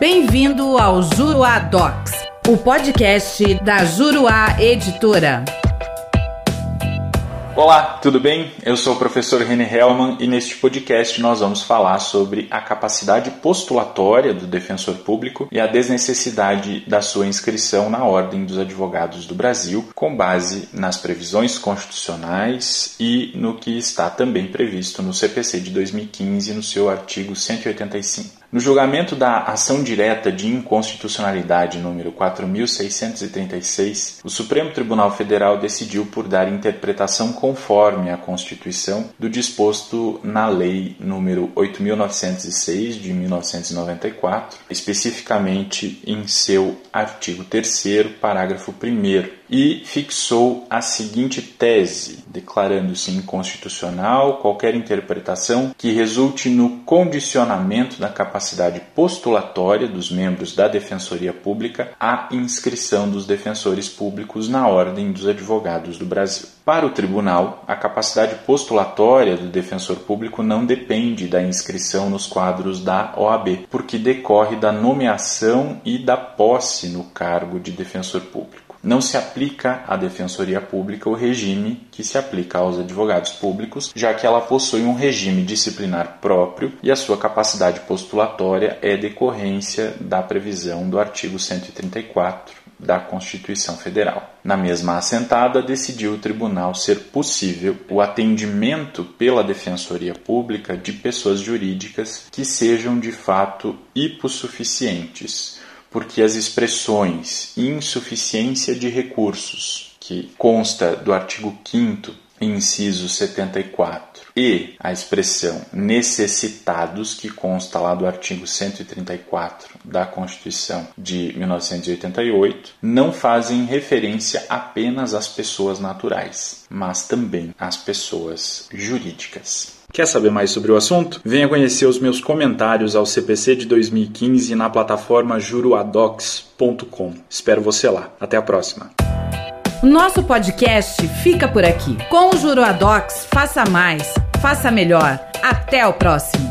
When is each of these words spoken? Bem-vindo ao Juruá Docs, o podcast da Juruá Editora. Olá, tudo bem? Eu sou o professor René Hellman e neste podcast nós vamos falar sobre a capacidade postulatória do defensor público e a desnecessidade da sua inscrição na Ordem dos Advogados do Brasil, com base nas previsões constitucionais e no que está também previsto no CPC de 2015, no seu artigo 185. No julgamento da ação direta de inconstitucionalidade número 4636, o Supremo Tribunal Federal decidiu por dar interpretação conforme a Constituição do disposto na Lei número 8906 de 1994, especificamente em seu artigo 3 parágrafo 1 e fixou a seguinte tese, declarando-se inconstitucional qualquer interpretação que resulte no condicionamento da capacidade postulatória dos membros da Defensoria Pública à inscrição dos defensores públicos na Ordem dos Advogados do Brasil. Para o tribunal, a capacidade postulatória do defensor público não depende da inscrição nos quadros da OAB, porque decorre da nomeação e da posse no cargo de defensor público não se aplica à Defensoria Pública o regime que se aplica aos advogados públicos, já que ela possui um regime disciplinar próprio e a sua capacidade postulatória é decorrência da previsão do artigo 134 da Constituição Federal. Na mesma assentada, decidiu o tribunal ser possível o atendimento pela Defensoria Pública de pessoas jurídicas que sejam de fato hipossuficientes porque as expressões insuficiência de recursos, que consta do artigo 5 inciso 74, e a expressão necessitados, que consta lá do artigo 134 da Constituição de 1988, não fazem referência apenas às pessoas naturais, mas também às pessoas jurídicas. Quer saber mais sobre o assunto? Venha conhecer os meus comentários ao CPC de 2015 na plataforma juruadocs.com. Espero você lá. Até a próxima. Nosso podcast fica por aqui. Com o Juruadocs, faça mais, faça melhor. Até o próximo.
Bem-vindo 0.00 0.78
ao 0.78 1.02
Juruá 1.02 1.58
Docs, 1.58 2.12
o 2.46 2.56
podcast 2.56 3.54
da 3.64 3.84
Juruá 3.84 4.56
Editora. 4.60 5.44
Olá, 7.56 7.98
tudo 8.00 8.20
bem? 8.20 8.52
Eu 8.64 8.76
sou 8.76 8.94
o 8.94 8.98
professor 8.98 9.42
René 9.42 9.68
Hellman 9.68 10.16
e 10.20 10.28
neste 10.28 10.54
podcast 10.54 11.20
nós 11.20 11.40
vamos 11.40 11.64
falar 11.64 11.98
sobre 11.98 12.46
a 12.48 12.60
capacidade 12.60 13.28
postulatória 13.42 14.32
do 14.32 14.46
defensor 14.46 14.94
público 14.98 15.48
e 15.50 15.58
a 15.58 15.66
desnecessidade 15.66 16.84
da 16.86 17.02
sua 17.02 17.26
inscrição 17.26 17.90
na 17.90 18.04
Ordem 18.04 18.44
dos 18.44 18.56
Advogados 18.56 19.26
do 19.26 19.34
Brasil, 19.34 19.88
com 19.96 20.16
base 20.16 20.68
nas 20.72 20.96
previsões 20.96 21.58
constitucionais 21.58 22.94
e 23.00 23.32
no 23.34 23.56
que 23.56 23.76
está 23.76 24.08
também 24.08 24.46
previsto 24.46 25.02
no 25.02 25.12
CPC 25.12 25.58
de 25.58 25.70
2015, 25.70 26.54
no 26.54 26.62
seu 26.62 26.88
artigo 26.88 27.34
185. 27.34 28.37
No 28.50 28.60
julgamento 28.60 29.14
da 29.14 29.42
ação 29.42 29.82
direta 29.82 30.32
de 30.32 30.46
inconstitucionalidade 30.46 31.76
número 31.76 32.10
4636, 32.12 34.20
o 34.24 34.30
Supremo 34.30 34.70
Tribunal 34.70 35.14
Federal 35.14 35.58
decidiu 35.58 36.06
por 36.06 36.26
dar 36.26 36.50
interpretação 36.50 37.34
conforme 37.34 38.10
a 38.10 38.16
Constituição 38.16 39.10
do 39.18 39.28
disposto 39.28 40.18
na 40.24 40.48
Lei 40.48 40.96
número 40.98 41.52
8906 41.54 42.96
de 42.96 43.12
1994, 43.12 44.60
especificamente 44.70 46.02
em 46.06 46.26
seu 46.26 46.80
artigo 46.90 47.44
3 47.44 48.06
parágrafo 48.18 48.74
1 48.82 49.37
e 49.50 49.82
fixou 49.84 50.66
a 50.68 50.80
seguinte 50.80 51.40
tese, 51.40 52.24
declarando-se 52.26 53.10
inconstitucional 53.10 54.38
qualquer 54.38 54.74
interpretação 54.74 55.74
que 55.76 55.92
resulte 55.92 56.48
no 56.48 56.78
condicionamento 56.80 58.00
da 58.00 58.08
capacidade 58.08 58.80
postulatória 58.94 59.88
dos 59.88 60.10
membros 60.10 60.54
da 60.54 60.68
Defensoria 60.68 61.32
Pública 61.32 61.92
à 61.98 62.28
inscrição 62.32 63.08
dos 63.08 63.26
defensores 63.26 63.88
públicos 63.88 64.48
na 64.48 64.68
Ordem 64.68 65.12
dos 65.12 65.26
Advogados 65.26 65.98
do 65.98 66.04
Brasil. 66.04 66.46
Para 66.64 66.84
o 66.84 66.90
tribunal, 66.90 67.64
a 67.66 67.74
capacidade 67.74 68.34
postulatória 68.44 69.36
do 69.38 69.46
defensor 69.46 69.96
público 70.00 70.42
não 70.42 70.66
depende 70.66 71.26
da 71.26 71.42
inscrição 71.42 72.10
nos 72.10 72.26
quadros 72.26 72.84
da 72.84 73.14
OAB, 73.16 73.66
porque 73.70 73.96
decorre 73.96 74.56
da 74.56 74.70
nomeação 74.70 75.80
e 75.82 75.98
da 75.98 76.16
posse 76.16 76.88
no 76.88 77.04
cargo 77.04 77.58
de 77.58 77.72
defensor 77.72 78.20
público 78.20 78.67
não 78.82 79.00
se 79.00 79.16
aplica 79.16 79.82
à 79.86 79.96
Defensoria 79.96 80.60
Pública 80.60 81.08
o 81.08 81.14
regime 81.14 81.86
que 81.90 82.04
se 82.04 82.16
aplica 82.16 82.58
aos 82.58 82.78
advogados 82.78 83.32
públicos, 83.32 83.92
já 83.94 84.14
que 84.14 84.26
ela 84.26 84.40
possui 84.40 84.82
um 84.82 84.94
regime 84.94 85.42
disciplinar 85.42 86.18
próprio 86.20 86.72
e 86.82 86.90
a 86.90 86.96
sua 86.96 87.16
capacidade 87.16 87.80
postulatória 87.80 88.78
é 88.82 88.96
decorrência 88.96 89.94
da 90.00 90.22
previsão 90.22 90.88
do 90.88 90.98
artigo 90.98 91.38
134 91.38 92.68
da 92.78 93.00
Constituição 93.00 93.76
Federal. 93.76 94.34
Na 94.44 94.56
mesma 94.56 94.96
assentada, 94.96 95.60
decidiu 95.60 96.12
o 96.12 96.18
tribunal 96.18 96.74
ser 96.74 97.06
possível 97.06 97.76
o 97.90 98.00
atendimento 98.00 99.04
pela 99.04 99.42
Defensoria 99.42 100.14
Pública 100.14 100.76
de 100.76 100.92
pessoas 100.92 101.40
jurídicas 101.40 102.28
que 102.30 102.44
sejam 102.44 102.98
de 103.00 103.10
fato 103.10 103.76
hipossuficientes 103.94 105.58
porque 105.90 106.22
as 106.22 106.34
expressões 106.34 107.56
insuficiência 107.56 108.74
de 108.74 108.88
recursos, 108.88 109.96
que 110.00 110.30
consta 110.38 110.96
do 110.96 111.12
artigo 111.12 111.56
5 111.64 112.12
inciso 112.40 113.08
74, 113.08 114.28
e 114.36 114.76
a 114.78 114.92
expressão 114.92 115.64
necessitados, 115.72 117.14
que 117.14 117.28
consta 117.28 117.80
lá 117.80 117.94
do 117.94 118.06
artigo 118.06 118.46
134 118.46 119.78
da 119.84 120.06
Constituição 120.06 120.86
de 120.96 121.34
1988, 121.36 122.74
não 122.80 123.12
fazem 123.12 123.64
referência 123.64 124.44
apenas 124.48 125.14
às 125.14 125.26
pessoas 125.26 125.80
naturais, 125.80 126.66
mas 126.70 127.08
também 127.08 127.54
às 127.58 127.76
pessoas 127.76 128.68
jurídicas. 128.72 129.77
Quer 129.92 130.06
saber 130.06 130.30
mais 130.30 130.50
sobre 130.50 130.70
o 130.70 130.76
assunto? 130.76 131.20
Venha 131.24 131.48
conhecer 131.48 131.86
os 131.86 131.98
meus 131.98 132.20
comentários 132.20 132.94
ao 132.94 133.06
CPC 133.06 133.56
de 133.56 133.66
2015 133.66 134.54
na 134.54 134.68
plataforma 134.68 135.40
juruadocs.com. 135.40 137.14
Espero 137.28 137.62
você 137.62 137.88
lá. 137.88 138.10
Até 138.20 138.36
a 138.36 138.42
próxima. 138.42 138.90
Nosso 139.82 140.22
podcast 140.22 141.06
fica 141.22 141.48
por 141.48 141.64
aqui. 141.64 141.96
Com 142.10 142.34
o 142.34 142.36
Juruadocs, 142.36 143.26
faça 143.32 143.64
mais, 143.70 144.12
faça 144.42 144.70
melhor. 144.70 145.20
Até 145.42 145.86
o 145.86 145.92
próximo. 145.92 146.47